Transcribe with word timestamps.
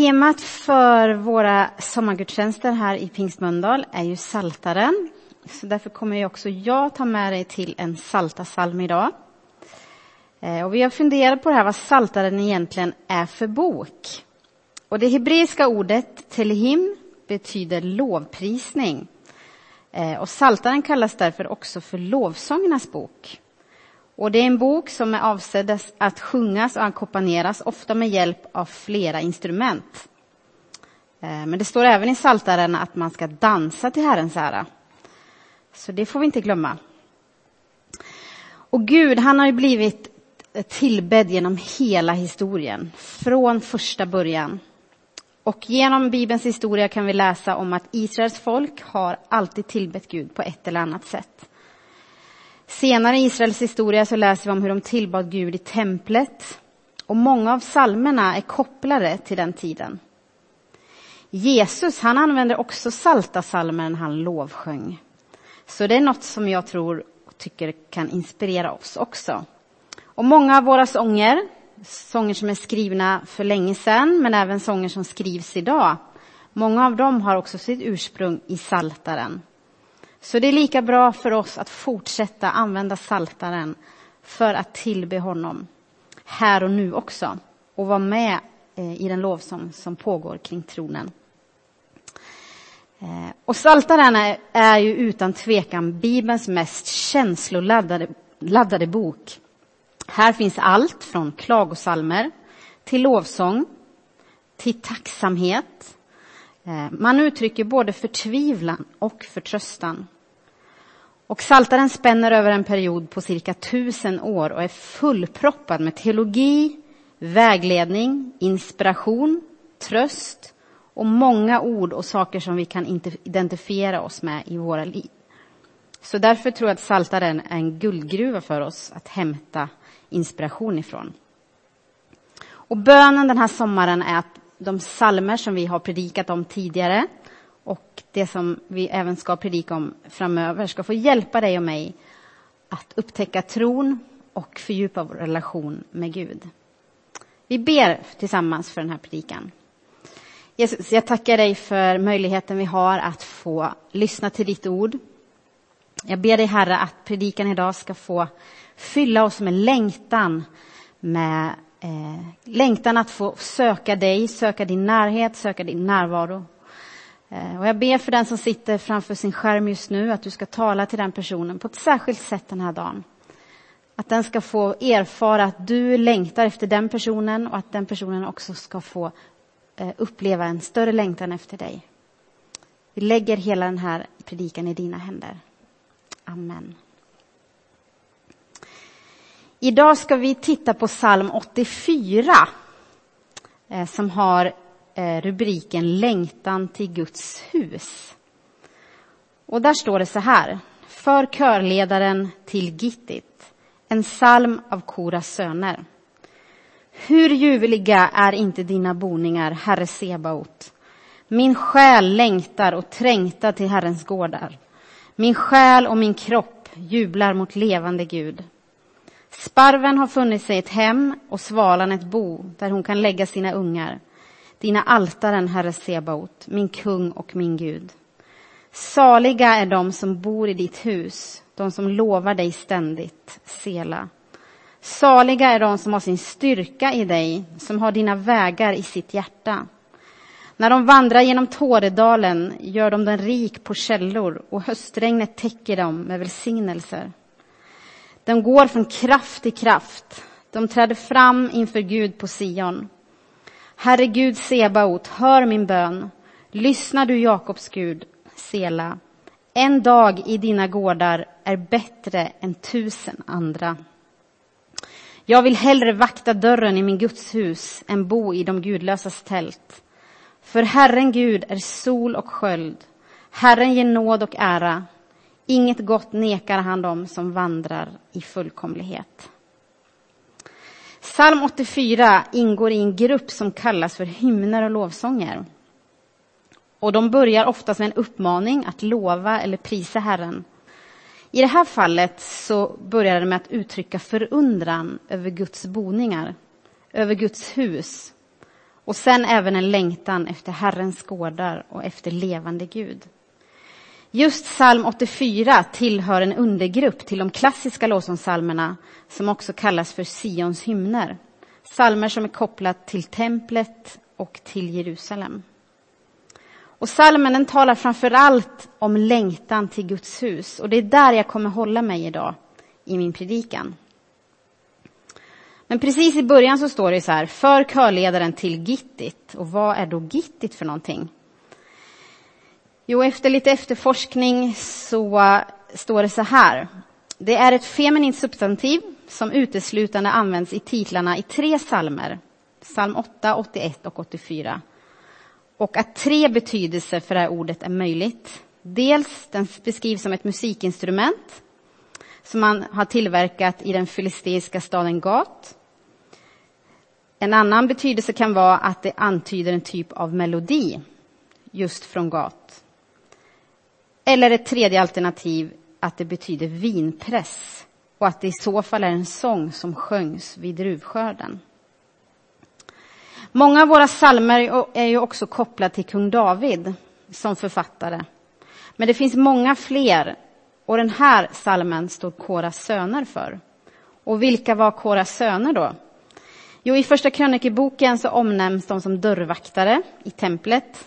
Temat 0.00 0.40
för 0.40 1.14
våra 1.14 1.70
sommargudstjänster 1.78 2.72
här 2.72 2.96
i 2.96 3.08
Pingstmöndal 3.08 3.86
är 3.92 4.02
ju 4.02 4.16
Saltaren. 4.16 5.10
Så 5.50 5.66
därför 5.66 5.90
kommer 5.90 6.16
jag 6.16 6.30
också 6.30 6.48
jag 6.48 6.94
ta 6.94 7.04
med 7.04 7.32
dig 7.32 7.44
till 7.44 7.74
en 7.78 7.96
saltasalm 7.96 8.80
idag. 8.80 9.10
Eh, 10.40 10.66
och 10.66 10.74
vi 10.74 10.82
har 10.82 10.90
funderat 10.90 11.42
på 11.42 11.48
det 11.48 11.54
här 11.54 11.64
vad 11.64 11.76
Saltaren 11.76 12.40
egentligen 12.40 12.92
är 13.08 13.26
för 13.26 13.46
bok. 13.46 14.24
Och 14.88 14.98
det 14.98 15.08
hebreiska 15.08 15.68
ordet 15.68 16.30
telehim 16.30 16.96
betyder 17.28 17.80
lovprisning. 17.80 19.08
Eh, 19.92 20.20
och 20.20 20.28
Saltaren 20.28 20.82
kallas 20.82 21.14
därför 21.14 21.46
också 21.46 21.80
för 21.80 21.98
lovsångernas 21.98 22.92
bok. 22.92 23.40
Och 24.20 24.32
det 24.32 24.38
är 24.38 24.46
en 24.46 24.58
bok 24.58 24.88
som 24.88 25.14
är 25.14 25.20
avsedd 25.20 25.78
att 25.98 26.20
sjungas 26.20 26.76
och 26.76 26.84
ackompanjeras, 26.84 27.62
ofta 27.64 27.94
med 27.94 28.08
hjälp 28.08 28.46
av 28.52 28.64
flera 28.64 29.20
instrument. 29.20 30.08
Eh, 31.20 31.46
men 31.46 31.58
det 31.58 31.64
står 31.64 31.84
även 31.84 32.08
i 32.08 32.14
Saltaren 32.14 32.74
att 32.74 32.96
man 32.96 33.10
ska 33.10 33.26
dansa 33.26 33.90
till 33.90 34.02
Herrens 34.02 34.36
ära. 34.36 34.66
Så 35.74 35.92
det 35.92 36.06
får 36.06 36.20
vi 36.20 36.26
inte 36.26 36.40
glömma. 36.40 36.78
Och 38.50 38.86
Gud, 38.86 39.18
han 39.18 39.38
har 39.38 39.46
ju 39.46 39.52
blivit 39.52 40.08
tillbedd 40.68 41.30
genom 41.30 41.58
hela 41.78 42.12
historien, 42.12 42.92
från 42.96 43.60
första 43.60 44.06
början. 44.06 44.60
Och 45.42 45.70
genom 45.70 46.10
Bibelns 46.10 46.46
historia 46.46 46.88
kan 46.88 47.06
vi 47.06 47.12
läsa 47.12 47.56
om 47.56 47.72
att 47.72 47.88
Israels 47.90 48.38
folk 48.38 48.82
har 48.82 49.18
alltid 49.28 49.66
tillbett 49.66 50.08
Gud 50.08 50.34
på 50.34 50.42
ett 50.42 50.68
eller 50.68 50.80
annat 50.80 51.04
sätt. 51.04 51.49
Senare 52.70 53.18
i 53.18 53.24
Israels 53.24 53.62
historia 53.62 54.06
så 54.06 54.16
läser 54.16 54.44
vi 54.44 54.50
om 54.50 54.62
hur 54.62 54.68
de 54.68 54.80
tillbad 54.80 55.30
Gud 55.30 55.54
i 55.54 55.58
templet. 55.58 56.60
Och 57.06 57.16
många 57.16 57.52
av 57.52 57.58
salmerna 57.58 58.36
är 58.36 58.40
kopplade 58.40 59.18
till 59.18 59.36
den 59.36 59.52
tiden. 59.52 59.98
Jesus 61.30 62.00
han 62.00 62.18
använder 62.18 62.60
också 62.60 62.90
salta 62.90 63.42
salmer 63.42 63.90
när 63.90 63.98
han 63.98 64.16
lovsjöng. 64.16 65.02
Så 65.66 65.86
det 65.86 65.96
är 65.96 66.00
något 66.00 66.22
som 66.22 66.48
jag 66.48 66.66
tror 66.66 67.04
och 67.26 67.38
tycker 67.38 67.72
kan 67.90 68.10
inspirera 68.10 68.72
oss 68.72 68.96
också. 68.96 69.44
Och 70.04 70.24
många 70.24 70.56
av 70.56 70.64
våra 70.64 70.86
sånger, 70.86 71.48
sånger 71.84 72.34
som 72.34 72.48
är 72.48 72.54
skrivna 72.54 73.20
för 73.26 73.44
länge 73.44 73.74
sedan, 73.74 74.22
men 74.22 74.34
även 74.34 74.60
sånger 74.60 74.88
som 74.88 75.04
skrivs 75.04 75.56
idag, 75.56 75.96
många 76.52 76.86
av 76.86 76.96
dem 76.96 77.20
har 77.20 77.36
också 77.36 77.58
sitt 77.58 77.80
ursprung 77.82 78.40
i 78.46 78.56
saltaren. 78.56 79.42
Så 80.20 80.38
det 80.38 80.48
är 80.48 80.52
lika 80.52 80.82
bra 80.82 81.12
för 81.12 81.30
oss 81.30 81.58
att 81.58 81.68
fortsätta 81.68 82.50
använda 82.50 82.96
saltaren 82.96 83.74
för 84.22 84.54
att 84.54 84.74
tillbe 84.74 85.18
honom 85.18 85.66
här 86.24 86.62
och 86.62 86.70
nu 86.70 86.92
också 86.92 87.38
och 87.74 87.86
vara 87.86 87.98
med 87.98 88.38
eh, 88.74 89.02
i 89.02 89.08
den 89.08 89.20
lovsång 89.20 89.72
som 89.72 89.96
pågår 89.96 90.38
kring 90.38 90.62
tronen. 90.62 91.10
Eh, 92.98 93.30
och 93.44 93.56
Saltaren 93.56 94.16
är, 94.16 94.38
är 94.52 94.78
ju 94.78 94.94
utan 94.94 95.32
tvekan 95.32 96.00
Bibelns 96.00 96.48
mest 96.48 96.86
känsloladdade 96.86 98.06
laddade 98.38 98.86
bok. 98.86 99.40
Här 100.06 100.32
finns 100.32 100.54
allt 100.58 101.04
från 101.04 101.32
klagosalmer 101.32 102.30
till 102.84 103.02
lovsång, 103.02 103.66
till 104.56 104.80
tacksamhet. 104.80 105.96
Eh, 106.64 106.86
man 106.90 107.20
uttrycker 107.20 107.64
både 107.64 107.92
förtvivlan 107.92 108.84
och 108.98 109.24
förtröstan. 109.24 110.06
Och 111.26 111.42
Saltaren 111.42 111.88
spänner 111.88 112.32
över 112.32 112.50
en 112.50 112.64
period 112.64 113.10
på 113.10 113.20
cirka 113.20 113.54
tusen 113.54 114.20
år 114.20 114.52
och 114.52 114.62
är 114.62 114.68
fullproppad 114.68 115.80
med 115.80 115.96
teologi, 115.96 116.76
vägledning, 117.18 118.32
inspiration, 118.38 119.42
tröst 119.78 120.54
och 120.94 121.06
många 121.06 121.60
ord 121.60 121.92
och 121.92 122.04
saker 122.04 122.40
som 122.40 122.56
vi 122.56 122.64
kan 122.64 123.00
identifiera 123.24 124.00
oss 124.00 124.22
med 124.22 124.42
i 124.46 124.56
våra 124.56 124.84
liv. 124.84 125.08
Så 126.00 126.18
därför 126.18 126.50
tror 126.50 126.68
jag 126.68 126.74
att 126.74 126.80
Saltaren 126.80 127.40
är 127.40 127.56
en 127.56 127.78
guldgruva 127.78 128.40
för 128.40 128.60
oss 128.60 128.92
att 128.94 129.08
hämta 129.08 129.68
inspiration 130.08 130.78
ifrån. 130.78 131.12
Och 132.50 132.76
bönen 132.76 133.28
den 133.28 133.38
här 133.38 133.48
sommaren 133.48 134.02
är 134.02 134.18
att 134.18 134.39
de 134.60 134.80
salmer 134.80 135.36
som 135.36 135.54
vi 135.54 135.66
har 135.66 135.78
predikat 135.78 136.30
om 136.30 136.44
tidigare 136.44 137.06
och 137.64 138.02
det 138.12 138.26
som 138.26 138.60
vi 138.68 138.88
även 138.88 139.16
ska 139.16 139.36
predika 139.36 139.74
om 139.74 139.94
framöver 140.08 140.66
ska 140.66 140.82
få 140.82 140.92
hjälpa 140.92 141.40
dig 141.40 141.56
och 141.56 141.62
mig 141.62 141.94
att 142.68 142.92
upptäcka 142.96 143.42
tron 143.42 143.98
och 144.32 144.58
fördjupa 144.58 145.04
vår 145.04 145.14
relation 145.14 145.84
med 145.90 146.12
Gud. 146.12 146.48
Vi 147.46 147.58
ber 147.58 148.00
tillsammans 148.18 148.70
för 148.70 148.80
den 148.80 148.90
här 148.90 148.98
predikan. 148.98 149.50
Jesus, 150.56 150.92
jag 150.92 151.06
tackar 151.06 151.36
dig 151.36 151.54
för 151.54 151.98
möjligheten 151.98 152.58
vi 152.58 152.64
har 152.64 152.98
att 152.98 153.22
få 153.22 153.68
lyssna 153.90 154.30
till 154.30 154.46
ditt 154.46 154.66
ord. 154.66 154.98
Jag 156.04 156.18
ber 156.18 156.36
dig, 156.36 156.46
Herre, 156.46 156.76
att 156.76 157.04
predikan 157.04 157.50
idag 157.50 157.74
ska 157.74 157.94
få 157.94 158.26
fylla 158.76 159.24
oss 159.24 159.40
med 159.40 159.54
längtan, 159.54 160.44
med 161.00 161.54
eh, 161.80 162.20
längtan 162.44 162.96
att 162.96 163.10
få 163.10 163.34
söka 163.36 163.96
dig, 163.96 164.28
söka 164.28 164.64
din 164.64 164.86
närhet, 164.86 165.36
söka 165.36 165.64
din 165.64 165.86
närvaro. 165.86 166.44
Eh, 167.28 167.60
och 167.60 167.66
jag 167.66 167.78
ber 167.78 167.98
för 167.98 168.12
den 168.12 168.26
som 168.26 168.38
sitter 168.38 168.78
framför 168.78 169.14
sin 169.14 169.32
skärm 169.32 169.68
just 169.68 169.90
nu 169.90 170.12
att 170.12 170.22
du 170.22 170.30
ska 170.30 170.46
tala 170.46 170.86
till 170.86 170.98
den 170.98 171.12
personen 171.12 171.58
på 171.58 171.66
ett 171.66 171.74
särskilt 171.74 172.20
sätt 172.20 172.48
den 172.48 172.60
här 172.60 172.72
dagen. 172.72 173.04
Att 173.96 174.08
den 174.08 174.24
ska 174.24 174.40
få 174.40 174.74
erfara 174.80 175.44
att 175.44 175.66
du 175.66 175.96
längtar 175.96 176.46
efter 176.46 176.66
den 176.66 176.88
personen 176.88 177.46
och 177.46 177.56
att 177.56 177.72
den 177.72 177.86
personen 177.86 178.24
också 178.24 178.54
ska 178.54 178.80
få 178.80 179.10
eh, 179.76 179.90
uppleva 179.96 180.44
en 180.44 180.60
större 180.60 180.92
längtan 180.92 181.32
efter 181.32 181.56
dig. 181.56 181.86
Vi 182.94 183.02
lägger 183.02 183.36
hela 183.36 183.66
den 183.66 183.78
här 183.78 184.06
predikan 184.24 184.68
i 184.68 184.74
dina 184.74 184.98
händer. 184.98 185.38
Amen. 186.24 186.74
Idag 189.62 189.98
ska 189.98 190.16
vi 190.16 190.34
titta 190.34 190.74
på 190.74 190.86
psalm 190.86 191.30
84 191.30 192.32
eh, 193.68 193.86
som 193.86 194.10
har 194.10 194.52
eh, 194.94 195.20
rubriken 195.20 195.98
Längtan 195.98 196.68
till 196.68 196.92
Guds 196.92 197.42
hus. 197.50 198.14
Och 199.46 199.62
där 199.62 199.74
står 199.74 199.98
det 199.98 200.06
så 200.06 200.18
här. 200.18 200.58
För 200.86 201.26
körledaren 201.26 202.28
till 202.46 202.76
Gittit, 202.76 203.52
en 203.88 204.02
psalm 204.02 204.60
av 204.68 204.80
Koras 204.80 205.34
söner. 205.34 205.84
Hur 206.92 207.30
ljuvliga 207.30 208.10
är 208.14 208.32
inte 208.32 208.62
dina 208.62 208.94
boningar, 208.94 209.50
Herre 209.50 209.86
Sebaot. 209.86 210.72
Min 211.28 211.54
själ 211.54 212.16
längtar 212.16 212.72
och 212.72 212.90
trängtar 212.90 213.52
till 213.52 213.68
Herrens 213.68 214.04
gårdar. 214.04 214.58
Min 215.16 215.34
själ 215.34 215.86
och 215.86 215.96
min 215.96 216.14
kropp 216.14 216.68
jublar 216.74 217.34
mot 217.34 217.56
levande 217.56 218.04
Gud. 218.04 218.44
Sparven 219.30 219.98
har 219.98 220.06
funnit 220.06 220.42
sig 220.42 220.58
ett 220.58 220.68
hem 220.68 221.18
och 221.28 221.40
svalan 221.40 221.92
ett 221.92 222.04
bo 222.04 222.44
där 222.58 222.70
hon 222.70 222.82
kan 222.82 223.02
lägga 223.02 223.26
sina 223.26 223.52
ungar 223.52 224.00
dina 224.60 224.82
altaren, 224.82 225.48
Herre 225.48 225.72
Sebaot, 225.72 226.46
min 226.46 226.68
kung 226.68 227.10
och 227.10 227.36
min 227.36 227.56
Gud. 227.56 227.92
Saliga 228.72 229.54
är 229.54 229.66
de 229.66 229.92
som 229.92 230.20
bor 230.20 230.48
i 230.48 230.54
ditt 230.54 230.86
hus, 230.86 231.42
de 231.54 231.70
som 231.70 231.88
lovar 231.88 232.34
dig 232.34 232.52
ständigt, 232.52 233.40
Sela. 233.44 234.08
Saliga 234.80 235.48
är 235.48 235.60
de 235.60 235.78
som 235.78 235.92
har 235.92 236.00
sin 236.00 236.18
styrka 236.18 236.92
i 236.92 237.04
dig, 237.04 237.44
som 237.58 237.78
har 237.78 237.92
dina 237.92 238.14
vägar 238.14 238.72
i 238.72 238.82
sitt 238.82 239.14
hjärta. 239.14 239.66
När 240.56 240.70
de 240.70 240.86
vandrar 240.86 241.20
genom 241.20 241.46
Tåredalen 241.46 242.54
gör 242.60 242.90
de 242.90 243.04
den 243.04 243.18
rik 243.18 243.64
på 243.64 243.74
källor 243.74 244.42
och 244.48 244.62
höstregnet 244.62 245.36
täcker 245.36 245.76
dem 245.76 246.00
med 246.00 246.18
välsignelser. 246.18 247.12
De 248.24 248.42
går 248.42 248.66
från 248.66 248.84
kraft 248.84 249.42
till 249.42 249.54
kraft. 249.54 250.24
De 250.50 250.68
träder 250.68 250.94
fram 250.94 251.50
inför 251.52 251.80
Gud 251.80 252.18
på 252.18 252.26
Sion. 252.26 252.88
Herre 253.76 254.06
Gud 254.06 254.36
Sebaot, 254.36 255.06
hör 255.06 255.46
min 255.46 255.66
bön. 255.66 256.10
Lyssna 256.50 257.04
du 257.04 257.18
Jakobs 257.18 257.68
Gud, 257.68 258.04
Sela. 258.36 258.98
En 259.54 259.82
dag 259.82 260.22
i 260.26 260.38
dina 260.38 260.66
gårdar 260.66 261.26
är 261.44 261.56
bättre 261.56 262.32
än 262.40 262.54
tusen 262.54 263.22
andra. 263.26 263.76
Jag 265.24 265.42
vill 265.42 265.56
hellre 265.56 265.92
vakta 265.92 266.34
dörren 266.34 266.76
i 266.76 266.82
min 266.82 266.98
Guds 266.98 267.34
hus 267.34 267.84
än 267.88 268.08
bo 268.08 268.34
i 268.34 268.44
de 268.44 268.62
gudlösas 268.62 269.22
tält. 269.22 269.82
För 270.42 270.62
Herren 270.62 271.12
Gud 271.12 271.44
är 271.48 271.56
sol 271.56 272.16
och 272.16 272.28
sköld. 272.28 272.76
Herren 273.30 273.74
ger 273.74 273.84
nåd 273.84 274.22
och 274.22 274.34
ära. 274.38 274.84
Inget 275.50 275.78
gott 275.78 276.12
nekar 276.12 276.58
han 276.58 276.82
dem 276.82 277.06
som 277.06 277.32
vandrar 277.32 277.88
i 278.12 278.20
fullkomlighet. 278.20 279.30
Psalm 281.00 281.42
84 281.42 282.24
ingår 282.32 282.70
i 282.70 282.80
en 282.80 282.96
grupp 282.96 283.30
som 283.30 283.52
kallas 283.52 283.96
för 283.96 284.04
hymner 284.04 284.62
och 284.62 284.70
lovsånger. 284.70 285.44
Och 286.80 286.92
de 286.92 287.10
börjar 287.10 287.46
oftast 287.46 287.80
med 287.80 287.86
en 287.86 287.92
uppmaning 287.92 288.64
att 288.66 288.82
lova 288.82 289.40
eller 289.40 289.56
prisa 289.56 289.98
Herren. 289.98 290.44
I 291.30 291.40
det 291.40 291.46
här 291.46 291.64
fallet 291.64 292.20
så 292.20 292.76
börjar 292.88 293.20
det 293.20 293.26
med 293.26 293.36
att 293.36 293.50
uttrycka 293.50 293.98
förundran 293.98 294.98
över 295.08 295.30
Guds 295.30 295.66
boningar, 295.66 296.34
över 296.92 297.14
Guds 297.14 297.58
hus. 297.58 298.12
och 298.84 298.96
sen 298.96 299.24
även 299.24 299.56
en 299.56 299.70
längtan 299.70 300.26
efter 300.26 300.52
Herrens 300.52 301.02
gårdar 301.02 301.66
och 301.68 301.84
efter 301.84 302.10
levande 302.10 302.66
Gud. 302.66 303.08
Just 304.12 304.44
psalm 304.44 304.86
84 304.86 305.64
tillhör 305.72 306.22
en 306.22 306.32
undergrupp 306.32 307.06
till 307.06 307.18
de 307.18 307.30
klassiska 307.30 307.86
lovsångssalmerna 307.86 308.76
som 309.08 309.28
också 309.28 309.52
kallas 309.52 309.92
för 309.92 310.04
Sions 310.04 310.62
hymner. 310.62 311.18
Salmer 311.62 312.08
som 312.08 312.24
är 312.24 312.28
kopplat 312.28 312.86
till 312.86 313.02
templet 313.02 313.98
och 314.16 314.40
till 314.44 314.74
Jerusalem. 314.74 315.42
Och 316.60 316.88
salmen 316.88 317.32
den 317.32 317.46
talar 317.46 317.74
framför 317.74 318.10
allt 318.10 318.68
om 318.78 318.96
längtan 318.96 319.68
till 319.68 319.86
Guds 319.86 320.22
hus 320.22 320.58
och 320.58 320.68
det 320.68 320.76
är 320.76 320.82
där 320.82 321.12
jag 321.12 321.28
kommer 321.28 321.50
hålla 321.50 321.82
mig 321.82 322.06
idag 322.06 322.34
i 322.84 322.98
min 322.98 323.12
predikan. 323.12 323.74
Men 325.66 325.78
precis 325.78 326.16
i 326.16 326.22
början 326.22 326.58
så 326.58 326.68
står 326.68 326.90
det 326.90 327.00
så 327.00 327.12
här, 327.12 327.26
för 327.26 327.64
körledaren 327.64 328.32
till 328.32 328.62
Gittit. 328.68 329.34
Och 329.34 329.50
vad 329.50 329.76
är 329.76 329.86
då 329.86 330.08
Gittit 330.10 330.54
för 330.54 330.64
någonting? 330.64 331.08
Jo, 332.86 333.02
efter 333.02 333.30
lite 333.30 333.50
efterforskning 333.50 334.54
så 334.54 335.20
eh, 335.20 335.40
står 335.74 336.02
det 336.02 336.08
så 336.08 336.22
här. 336.22 336.68
Det 337.18 337.34
är 337.34 337.52
ett 337.52 337.64
feminint 337.64 338.16
substantiv 338.16 338.80
som 339.08 339.32
uteslutande 339.32 340.10
används 340.10 340.52
i 340.52 340.58
titlarna 340.58 341.18
i 341.18 341.22
tre 341.22 341.58
salmer. 341.58 342.18
Psalm 342.60 342.96
8, 342.96 343.34
81 343.34 343.86
och 343.86 343.98
84. 343.98 344.60
Och 345.56 345.76
att 345.76 345.94
tre 345.94 346.28
betydelser 346.28 347.00
för 347.00 347.14
det 347.14 347.20
här 347.20 347.28
ordet 347.28 347.62
är 347.62 347.68
möjligt. 347.68 348.42
Dels, 348.62 349.28
den 349.30 349.48
beskrivs 349.64 350.02
som 350.02 350.12
ett 350.12 350.24
musikinstrument 350.24 351.42
som 352.22 352.40
man 352.40 352.64
har 352.72 352.84
tillverkat 352.84 353.62
i 353.62 353.72
den 353.72 353.86
filisteiska 353.86 354.60
staden 354.60 355.00
Gat. 355.00 355.56
En 357.18 357.34
annan 357.34 357.66
betydelse 357.66 358.12
kan 358.12 358.34
vara 358.34 358.58
att 358.58 358.82
det 358.82 358.92
antyder 358.96 359.52
en 359.52 359.60
typ 359.60 359.92
av 359.92 360.14
melodi 360.14 360.80
just 361.50 361.84
från 361.84 362.10
Gat. 362.10 362.64
Eller 364.04 364.30
ett 364.30 364.46
tredje 364.46 364.80
alternativ 364.80 365.52
att 365.80 365.96
det 365.96 366.04
betyder 366.04 366.46
vinpress 366.46 367.66
och 367.98 368.06
att 368.06 368.20
det 368.20 368.28
i 368.28 368.32
så 368.32 368.62
fall 368.62 368.84
är 368.84 368.90
en 368.90 369.06
sång 369.06 369.52
som 369.52 369.74
sjöngs 369.74 370.36
vid 370.38 370.54
druvskörden. 370.54 371.40
Många 373.32 373.62
av 373.62 373.68
våra 373.68 373.88
salmer 373.88 374.64
är 374.74 374.84
ju 374.84 374.98
också 374.98 375.26
kopplade 375.26 375.74
till 375.74 375.84
kung 375.84 376.10
David 376.10 376.74
som 377.10 377.36
författare. 377.36 378.00
Men 378.76 378.88
det 378.88 378.94
finns 378.94 379.14
många 379.14 379.54
fler 379.54 380.16
och 380.66 380.76
den 380.76 380.90
här 380.90 381.28
salmen 381.32 381.88
står 381.88 382.10
Koras 382.10 382.64
söner 382.64 383.04
för. 383.04 383.40
Och 384.04 384.22
vilka 384.22 384.54
var 384.54 384.70
Koras 384.70 385.16
söner 385.16 385.52
då? 385.52 385.72
Jo, 386.62 386.76
i 386.76 386.82
första 386.82 387.10
krönikeboken 387.10 387.98
så 387.98 388.08
omnämns 388.08 388.66
de 388.66 388.80
som 388.80 389.00
dörrvaktare 389.00 389.82
i 390.04 390.10
templet. 390.10 390.84